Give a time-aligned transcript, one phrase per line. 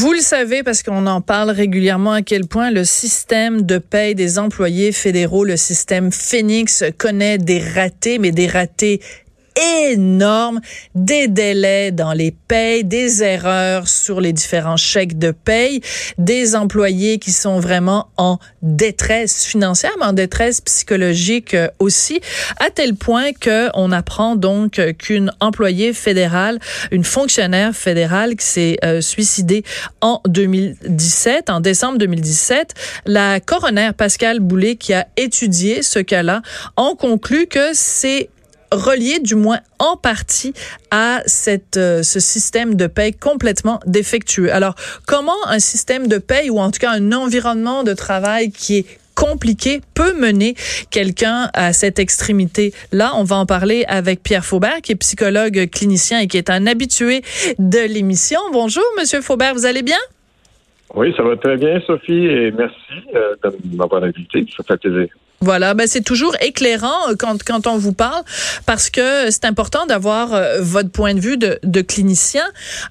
[0.00, 4.14] Vous le savez parce qu'on en parle régulièrement à quel point le système de paie
[4.14, 9.00] des employés fédéraux, le système Phoenix, connaît des ratés, mais des ratés
[9.58, 10.60] énorme,
[10.94, 15.80] des délais dans les payes, des erreurs sur les différents chèques de paye,
[16.18, 22.20] des employés qui sont vraiment en détresse financière, mais en détresse psychologique aussi,
[22.58, 26.58] à tel point que on apprend donc qu'une employée fédérale,
[26.90, 29.64] une fonctionnaire fédérale qui s'est euh, suicidée
[30.00, 32.74] en 2017, en décembre 2017,
[33.06, 36.42] la coroner Pascal Boulet qui a étudié ce cas-là,
[36.76, 38.30] en conclut que c'est
[38.72, 40.52] relié du moins en partie
[40.90, 44.52] à cette, euh, ce système de paie complètement défectueux.
[44.52, 44.74] Alors,
[45.06, 48.86] comment un système de paie ou en tout cas un environnement de travail qui est
[49.14, 50.54] compliqué peut mener
[50.90, 52.72] quelqu'un à cette extrémité.
[52.92, 56.50] Là, on va en parler avec Pierre Faubert, qui est psychologue clinicien et qui est
[56.50, 57.22] un habitué
[57.58, 58.38] de l'émission.
[58.52, 59.98] Bonjour, Monsieur Faubert, vous allez bien?
[60.94, 62.76] Oui, ça va très bien, Sophie, et merci
[63.14, 64.46] euh, de m'avoir invité.
[64.56, 65.08] Ça fait plaisir.
[65.40, 68.22] Voilà, ben c'est toujours éclairant euh, quand, quand on vous parle
[68.66, 72.44] parce que c'est important d'avoir euh, votre point de vue de, de clinicien.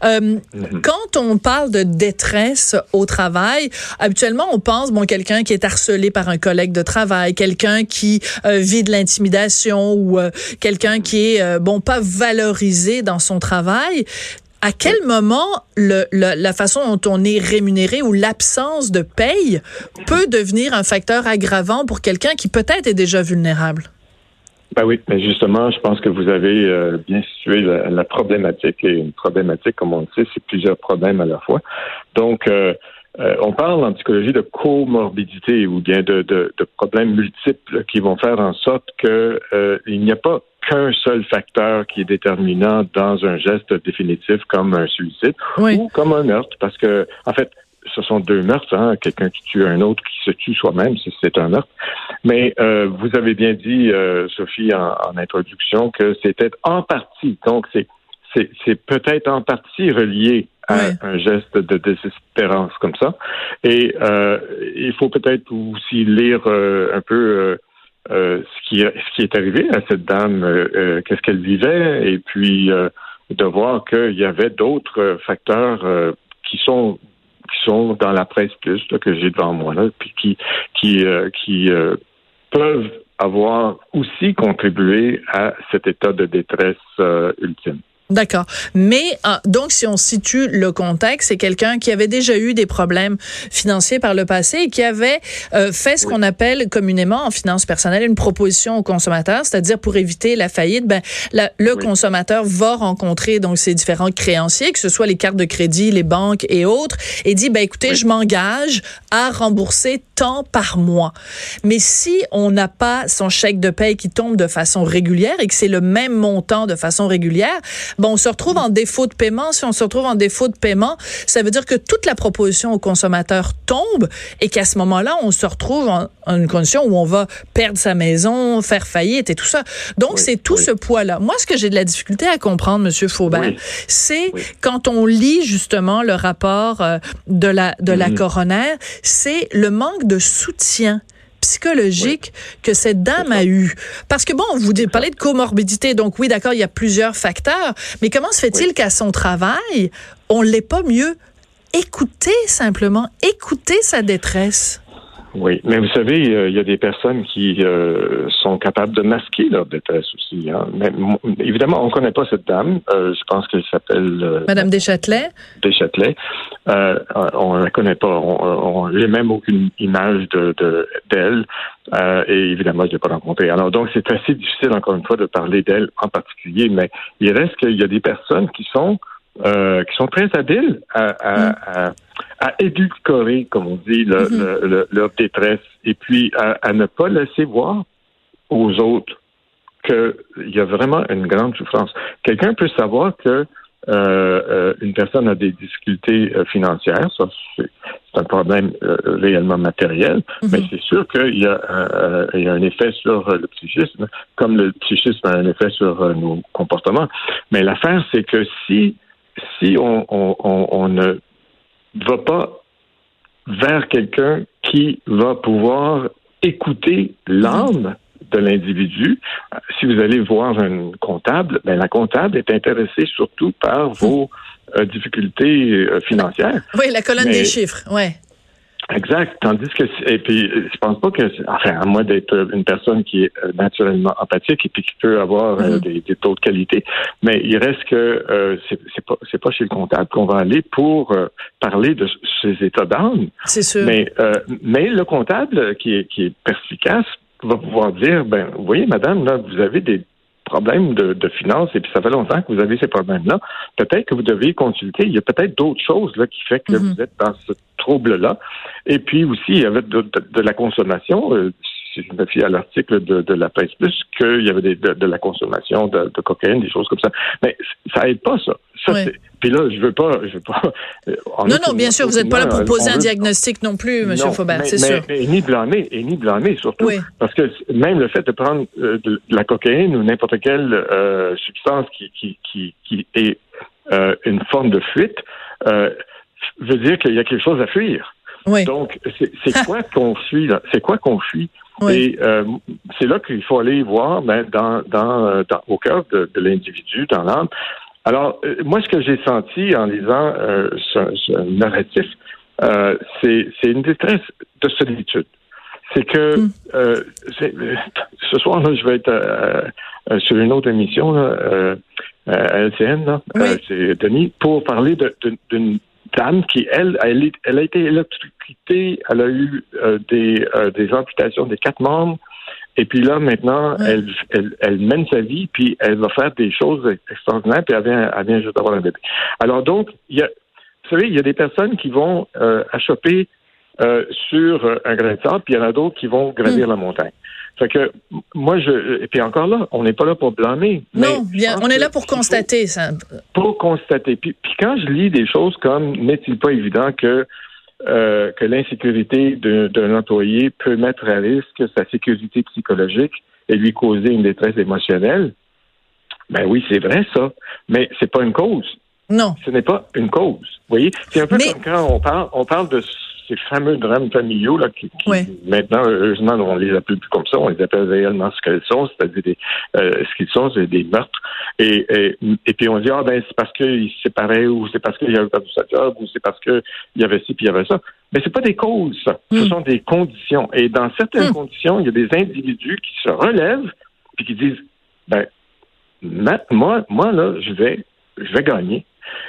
[0.05, 0.81] Euh, mm-hmm.
[0.81, 6.09] Quand on parle de détresse au travail, habituellement on pense bon quelqu'un qui est harcelé
[6.09, 10.19] par un collègue de travail, quelqu'un qui vit de l'intimidation ou
[10.59, 14.05] quelqu'un qui est bon pas valorisé dans son travail
[14.61, 19.61] à quel moment la façon dont on est rémunéré ou l'absence de paye
[20.07, 23.83] peut devenir un facteur aggravant pour quelqu'un qui peut-être est déjà vulnérable?
[24.75, 28.83] Ben oui, mais justement, je pense que vous avez euh, bien situé la, problématique.
[28.83, 31.61] Et une problématique, comme on le sait, c'est plusieurs problèmes à la fois.
[32.15, 32.73] Donc, euh,
[33.19, 37.99] euh, on parle en psychologie de comorbidité ou bien de, de, de problèmes multiples qui
[37.99, 43.23] vont faire en sorte qu'il n'y a pas qu'un seul facteur qui est déterminant dans
[43.25, 47.51] un geste définitif comme un suicide ou comme un meurtre, parce que en fait,
[47.95, 51.37] ce sont deux meurtres, hein, quelqu'un qui tue un autre qui se tue soi-même, c'est
[51.37, 51.69] un meurtre.
[52.23, 57.67] Mais euh, vous avez bien dit, euh, Sophie, en, introduction, que c'était en partie, donc
[57.73, 57.87] c'est
[58.65, 63.15] c'est peut-être en partie relié à un geste de désespérance comme ça.
[63.63, 64.39] Et euh,
[64.75, 67.57] il faut peut-être aussi lire un peu
[68.09, 72.13] euh, ce, qui, ce qui est arrivé à cette dame, euh, euh, qu'est-ce qu'elle vivait,
[72.13, 72.69] et puis
[73.29, 76.13] de voir qu'il y avait d'autres facteurs
[76.49, 76.97] qui sont
[77.49, 80.37] qui sont dans la presse plus que j'ai devant moi là, puis qui
[80.79, 81.03] qui
[81.43, 81.69] qui
[82.51, 86.77] peuvent avoir aussi contribué à cet état de détresse
[87.41, 87.79] ultime.
[88.09, 88.45] D'accord.
[88.73, 92.65] Mais ah, donc, si on situe le contexte, c'est quelqu'un qui avait déjà eu des
[92.65, 93.17] problèmes
[93.51, 95.19] financiers par le passé et qui avait
[95.53, 99.97] euh, fait ce qu'on appelle communément en finance personnelle une proposition au consommateur, c'est-à-dire pour
[99.97, 101.01] éviter la faillite, ben,
[101.33, 105.91] le consommateur va rencontrer donc ses différents créanciers, que ce soit les cartes de crédit,
[105.91, 106.95] les banques et autres,
[107.25, 111.13] et dit, ben écoutez, je m'engage à rembourser tant par mois.
[111.65, 115.47] Mais si on n'a pas son chèque de paie qui tombe de façon régulière et
[115.47, 117.59] que c'est le même montant de façon régulière,
[117.97, 119.51] bon, on se retrouve en défaut de paiement.
[119.51, 122.73] Si on se retrouve en défaut de paiement, ça veut dire que toute la proposition
[122.73, 124.09] au consommateur tombe
[124.41, 127.95] et qu'à ce moment-là, on se retrouve en, une condition où on va perdre sa
[127.95, 129.63] maison, faire faillite et tout ça.
[129.97, 131.19] Donc, c'est tout ce poids-là.
[131.19, 133.53] Moi, ce que j'ai de la difficulté à comprendre, Monsieur Faubert,
[133.87, 134.31] c'est
[134.61, 136.97] quand on lit justement le rapport euh,
[137.27, 138.15] de la de la mm-hmm.
[138.15, 141.01] coroner, c'est le manque de soutien
[141.47, 143.73] psychologique que cette dame a eu.
[144.09, 147.73] Parce que bon, vous parlez de comorbidité, donc oui, d'accord, il y a plusieurs facteurs,
[148.01, 149.91] mais comment se fait-il qu'à son travail,
[150.27, 151.17] on l'ait pas mieux
[151.71, 154.81] écouté simplement, écouter sa détresse?
[155.35, 159.49] Oui, mais vous savez, il y a des personnes qui euh, sont capables de masquer
[159.49, 160.49] leur détresse aussi.
[160.49, 160.67] Hein.
[160.73, 160.89] Mais,
[161.39, 162.79] évidemment, on ne connaît pas cette dame.
[162.93, 165.29] Euh, je pense qu'elle s'appelle euh, Madame Deschâtelet.
[165.61, 166.15] Deschâtelet.
[166.65, 168.07] on ne la connaît pas.
[168.07, 171.45] On n'a même aucune image de d'elle.
[172.27, 173.49] et évidemment, je ne l'ai pas rencontrée.
[173.49, 176.69] Alors donc, c'est assez difficile encore une fois de parler d'elle en particulier.
[176.69, 176.89] Mais
[177.19, 178.97] il reste qu'il y a des personnes qui sont
[179.43, 181.55] qui sont très habiles à, à, mm.
[181.67, 181.93] à
[182.39, 184.85] à édulcorer, comme on dit, mhm.
[184.91, 187.83] leur détresse et puis à, ne pas laisser voir
[188.49, 189.13] aux autres
[189.83, 191.91] qu'il y a vraiment une grande souffrance.
[192.23, 193.45] Quelqu'un peut savoir que
[193.89, 197.25] euh, euh, une personne a des difficultés euh, financières, ça
[197.55, 197.69] c'est
[198.15, 200.49] un problème réellement matériel, mhm.
[200.51, 201.61] mais c'est sûr qu'il y, a
[202.33, 207.07] un effet sur le psychisme, comme le psychisme a un effet sur nos comportements.
[207.51, 208.95] Mais l'affaire, c'est que si
[209.59, 211.19] si on, on ne
[212.07, 212.63] va pas
[213.47, 216.09] vers quelqu'un qui va pouvoir
[216.43, 217.95] écouter l'âme
[218.31, 219.19] de l'individu.
[219.79, 224.29] Si vous allez voir un comptable, ben la comptable est intéressée surtout par vos
[224.77, 226.61] euh, difficultés euh, financières.
[226.77, 228.15] Oui, la colonne des chiffres, ouais.
[228.93, 229.37] Exact.
[229.41, 233.25] Tandis que, et puis, je pense pas que, enfin, à moins d'être une personne qui
[233.25, 235.79] est euh, naturellement empathique et puis qui peut avoir mm-hmm.
[235.81, 236.85] des, des, taux de qualité,
[237.21, 240.61] mais il reste que euh, c'est pas, c'est pas chez le comptable qu'on va aller
[240.61, 241.13] pour
[241.59, 242.07] parler de
[242.41, 243.27] ses états d'âme.
[243.45, 243.85] C'est sûr.
[243.85, 244.11] Mais,
[244.61, 247.05] mais le comptable qui est, qui est perspicace
[247.43, 250.01] va pouvoir dire, ben, vous voyez, madame, là, vous avez des
[250.47, 253.39] problèmes de, de finances et puis ça fait longtemps que vous avez ces problèmes-là.
[253.75, 255.05] Peut-être que vous devriez consulter.
[255.05, 256.79] Il y a peut-être d'autres choses là qui fait que mhm.
[256.79, 258.39] vous êtes dans ce trouble-là.
[258.85, 261.33] Et puis aussi, il y avait de, de, la consommation.
[261.33, 261.53] Euh,
[261.97, 264.75] si je me fie à l'article de, de, la presse plus, qu'il y avait des,
[264.75, 267.11] de, la consommation de, cocaïne, des choses comme ça.
[267.43, 267.57] Mais
[267.93, 268.53] ça aide pas, ça.
[268.85, 268.93] ça
[269.39, 270.61] puis là, je veux pas, je veux pas.
[271.07, 271.15] Euh,
[271.47, 274.15] non, non, bien sûr, vous n'êtes pas là pour poser un diagnostic non plus, M.
[274.33, 275.01] Faubert, c'est sûr.
[275.09, 276.89] Et ni blâmer, et ni blâmer surtout,
[277.19, 281.35] parce que même le fait de prendre euh, de, la cocaïne ou n'importe quelle euh,
[281.37, 283.39] substance qui, qui, qui, qui est
[284.25, 285.17] une forme de fuite
[285.65, 288.13] veut dire qu'il y a quelque chose à fuir.
[288.47, 288.63] Oui.
[288.63, 288.97] Donc,
[289.45, 290.61] c'est quoi qu'on fuit là?
[290.71, 291.49] C'est quoi qu'on fuit?
[291.89, 292.17] Et
[292.99, 297.05] c'est là qu'il faut aller voir ben, dans, dans, dans, au cœur de, de l'individu,
[297.09, 297.47] dans l'âme.
[298.07, 302.05] Alors, euh, moi, ce que j'ai senti en lisant euh, ce, narratif,
[302.63, 304.21] euh, c'est une détresse
[304.61, 305.25] de solitude.
[305.93, 306.49] C'est que hmm.
[306.73, 309.71] ce soir, là, je vais être
[310.19, 311.75] sur une autre émission là,
[312.27, 313.19] à LCN,
[313.67, 314.97] c'est Denis, pour parler
[315.49, 315.79] d'une
[316.15, 319.63] dame qui, elle, elle, elle, a été électrocutée, elle a eu
[320.09, 320.45] des,
[320.75, 322.17] des amputations des quatre membres,
[322.77, 324.07] et puis là, maintenant, elle,
[324.61, 328.25] elle, mène sa vie, puis elle va faire des choses extraordinaires, puis elle vient, elle
[328.27, 328.99] vient juste d'avoir un bébé.
[329.39, 332.63] Alors donc, il y a, vous savez, il y a des personnes qui vont euh,
[332.71, 333.27] achoper
[333.81, 336.67] euh, sur un grain de sable, puis il y en a d'autres qui vont gravir
[336.67, 336.69] mm.
[336.69, 337.11] la montagne.
[337.57, 337.91] Fait que
[338.35, 340.83] moi, je et puis encore là, on n'est pas là pour blâmer.
[340.93, 342.91] Non, bien, on est là pour constater ça.
[343.33, 344.15] Pour constater.
[344.15, 347.25] Puis, puis quand je lis des choses comme n'est-il pas évident que
[347.87, 353.13] euh, que l'insécurité d'un employé peut mettre à risque sa sécurité psychologique
[353.49, 355.33] et lui causer une détresse émotionnelle?
[356.29, 357.31] Ben oui, c'est vrai ça,
[357.69, 358.67] mais c'est pas une cause.
[359.09, 359.35] Non.
[359.45, 360.59] Ce n'est pas une cause.
[360.67, 362.81] Vous voyez, c'est un peu comme quand on parle, on parle de
[363.27, 364.89] ces fameux drames familiaux là, qui,
[365.45, 368.87] maintenant, heureusement, on les appelle plus comme ça, on les appelle réellement ce qu'elles sont,
[368.87, 369.37] c'est-à-dire des,
[369.75, 371.21] euh, ce qu'ils sont, c'est des meurtres.
[371.59, 374.79] Et, et, et, puis on dit ah ben c'est parce qu'ils se séparaient ou c'est
[374.79, 376.61] parce qu'il avait perdu sa job ou c'est parce qu'il
[376.95, 377.79] y avait ci puis il y avait ça.
[378.13, 379.19] Mais c'est pas des causes, ça.
[379.31, 379.47] Ce hmm.
[379.47, 380.49] sont des conditions.
[380.53, 381.33] Et dans certaines hmm.
[381.33, 383.71] conditions, il y a des individus qui se relèvent
[384.15, 384.61] puis qui disent
[385.07, 385.25] ben
[386.01, 387.85] moi, moi là, je vais,
[388.17, 388.85] je vais gagner.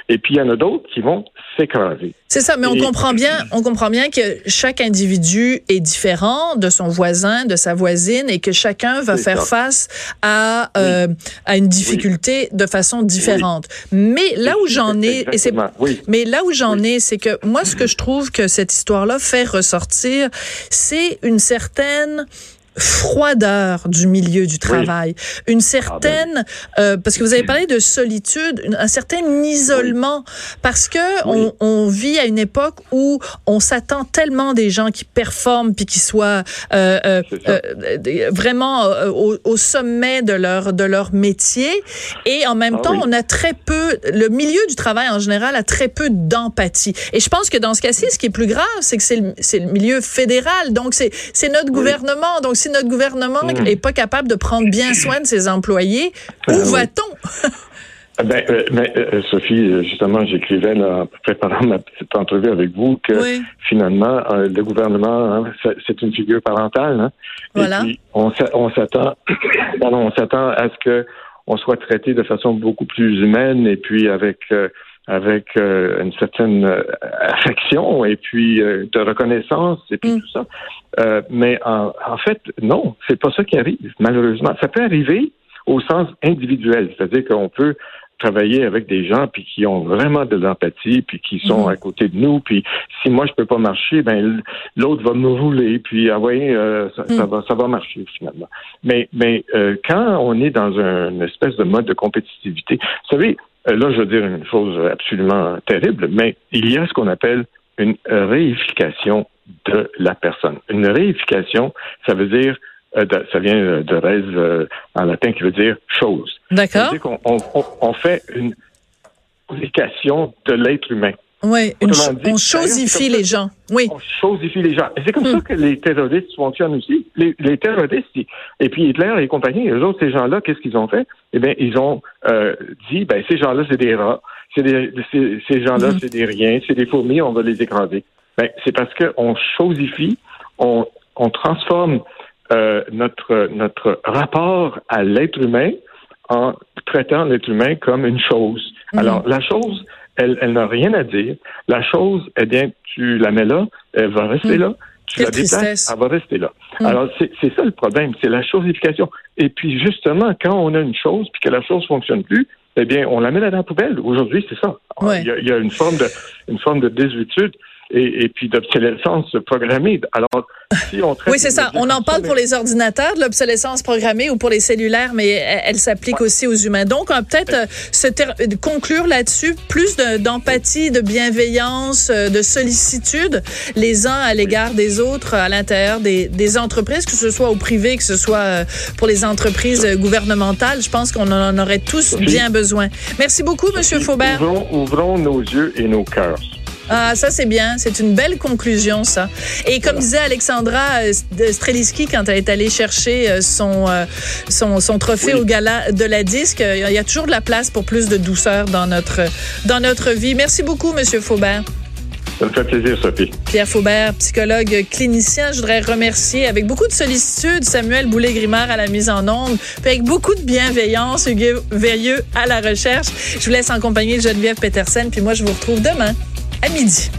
[0.09, 1.25] Et puis, il y en a d'autres qui vont
[1.57, 2.13] s'écraser.
[2.27, 6.69] C'est ça, mais on comprend bien, on comprend bien que chaque individu est différent de
[6.69, 9.87] son voisin, de sa voisine, et que chacun va faire face
[10.21, 11.07] à euh,
[11.45, 13.67] à une difficulté de façon différente.
[13.91, 15.53] Mais là où j'en ai, et c'est,
[16.07, 19.17] mais là où j'en ai, c'est que moi, ce que je trouve que cette histoire-là
[19.19, 20.29] fait ressortir,
[20.69, 22.25] c'est une certaine
[22.77, 25.15] froideur du milieu du travail,
[25.47, 26.45] une certaine,
[26.77, 30.23] euh, parce que vous avez parlé de solitude, un certain isolement,
[30.61, 35.05] parce que on, on, vit à une époque où on s'attend tellement des gens qui
[35.05, 37.59] performent puis qui soient euh, euh, euh
[38.31, 41.69] vraiment euh, au, au, sommet de leur de leur métier,
[42.25, 45.55] et en même ah temps, on a très peu, le milieu du travail en général
[45.55, 46.93] a très peu d'empathie.
[47.13, 49.17] Et je pense que dans ce cas-ci, ce qui est plus grave, c'est que c'est
[49.17, 49.33] le,
[49.65, 53.79] le milieu fédéral, donc c'est c'est notre gouvernement, donc si notre gouvernement n'est hmm.
[53.79, 56.11] pas capable de prendre bien soin de ses employés,
[56.47, 57.49] où ah va-t-on?
[58.21, 58.65] Ah ben, euh,
[58.97, 63.13] euh, Sophie, justement, j'écrivais en préparant ma petite entrevue avec vous que
[63.69, 65.53] finalement, euh, le gouvernement, hein,
[65.87, 66.99] c'est une figure parentale.
[66.99, 67.11] Hein.
[67.55, 67.83] voilà.
[68.13, 69.15] on s'attend,
[69.81, 71.05] on s'attend à ce que
[71.47, 74.39] on soit traité de façon beaucoup plus humaine et puis avec
[75.09, 76.83] avec euh, une certaine euh,
[77.19, 80.21] affection et puis euh, de reconnaissance et puis mm.
[80.21, 80.45] tout ça.
[81.31, 84.55] mais en, en, fait, non, c'est pas ça qui arrive, malheureusement.
[84.61, 85.31] Ça peut arriver
[85.65, 87.75] au sens individuel, c'est-à-dire qu'on peut
[88.19, 91.69] travailler avec des gens puis qui ont vraiment de l'empathie puis qui sont mm.
[91.69, 92.63] à côté de nous puis
[93.01, 94.43] si moi je peux pas marcher ben
[94.75, 96.53] l'autre va me rouler puis ah ouais
[96.97, 97.29] ça, ça, mm.
[97.29, 98.49] va ça va marcher finalement
[98.83, 99.45] mais mais
[99.87, 103.97] quand on est dans une espèce de mode de compétitivité vous savez euh, là, je
[103.97, 107.45] veux dire une chose absolument terrible, mais il y a ce qu'on appelle
[107.77, 109.27] une réification
[109.65, 110.57] de la personne.
[110.69, 111.73] Une réification,
[112.05, 112.57] ça veut dire,
[112.97, 116.39] euh, ça vient de res euh, en latin qui veut dire chose.
[116.51, 116.93] D'accord.
[117.25, 118.53] On, on, on, fait une
[119.49, 121.11] réification de l'être humain.
[121.43, 123.49] Oui, on chosifie les gens.
[123.71, 123.87] Oui.
[123.91, 124.89] On chosifie les gens.
[124.97, 125.41] Et c'est comme ça hmm.
[125.41, 127.07] que les terroristes fonctionnent aussi.
[127.15, 128.07] Les, terroristes,
[128.59, 131.07] et puis Hitler et compagnie, eux autres, ces gens-là, qu'est-ce qu'ils ont fait?
[131.31, 132.55] Eh bien, ils ont euh,
[132.91, 134.21] dit, ben, ces gens-là, c'est des rats.
[134.57, 135.99] Des, ces, gens-là, hmm.
[136.01, 138.03] c'est des riens, c'est des fourmis, on va les écraser.
[138.37, 140.17] Ben, c'est parce qu'on chosifie,
[140.57, 142.01] on, on transforme
[142.51, 145.71] euh, notre, notre rapport à l'être humain
[146.27, 146.53] en
[146.85, 148.73] traitant l'être humain comme une chose.
[148.91, 148.99] Hmm.
[148.99, 149.85] Alors, la chose,
[150.19, 151.35] elle, n'a rien à dire.
[151.67, 154.61] La chose, eh bien, tu la mets là, elle va rester hmm.
[154.61, 154.75] là.
[155.07, 156.51] Tu la déplaces, elle va rester là.
[156.79, 156.85] Hmm.
[156.85, 159.09] Alors, c'est ça le problème, c'est la chosification.
[159.37, 162.85] Et puis, justement, quand on a une chose, puis que la chose fonctionne plus, eh
[162.85, 163.99] bien, on la met dans la poubelle.
[163.99, 164.77] Aujourd'hui, c'est ça.
[165.01, 166.05] Il, y a, il, y a, une forme de,
[166.47, 167.53] une forme de désuétude
[167.91, 169.99] et, et puis d'obsolescence programmée.
[170.11, 170.47] Alors,
[170.89, 171.71] si on Oui, c'est ça.
[171.73, 175.77] On en parle pour les ordinateurs, de l'obsolescence programmée ou pour les cellulaires, mais elle,
[175.77, 176.85] s'applique aussi aux humains.
[176.85, 178.07] Donc, on va peut-être euh, se
[178.57, 183.41] conclure là-dessus, plus d'empathie, de, bienveillance, euh, de sollicitude,
[183.75, 187.55] les uns à l'égard des autres à l'intérieur des, des, entreprises, que ce soit au
[187.55, 188.65] privé, que ce soit euh,
[188.97, 190.81] pour les entreprises gouvernementales.
[190.81, 192.89] Je pense qu'on en aurait tous bien besoin.
[193.17, 194.41] Merci beaucoup, Monsieur Faubert.
[194.41, 196.39] Ouvrons, ouvrons nos yeux et nos cœurs.
[196.89, 197.77] Ah, ça c'est bien.
[197.77, 199.29] C'est une belle conclusion, ça.
[199.67, 204.05] Et comme disait Alexandra euh, Streliski quand elle est allée chercher euh, son, euh,
[204.49, 207.69] son, son trophée au gala de la disque, il y a toujours de la place
[207.69, 209.21] pour plus de douceur dans notre,
[209.65, 210.33] dans notre vie.
[210.33, 211.63] Merci beaucoup, Monsieur Faubert.
[212.39, 213.31] Ça me fait plaisir, Sophie.
[213.45, 215.51] Pierre Faubert, psychologue clinicien.
[215.51, 219.91] Je voudrais remercier avec beaucoup de sollicitude Samuel Boulay-Grimard à la mise en onde, puis
[219.91, 223.07] avec beaucoup de bienveillance Hugues Veilleux à la recherche.
[223.37, 226.13] Je vous laisse en compagnie de Geneviève Petersen, puis moi, je vous retrouve demain
[226.61, 227.09] à midi.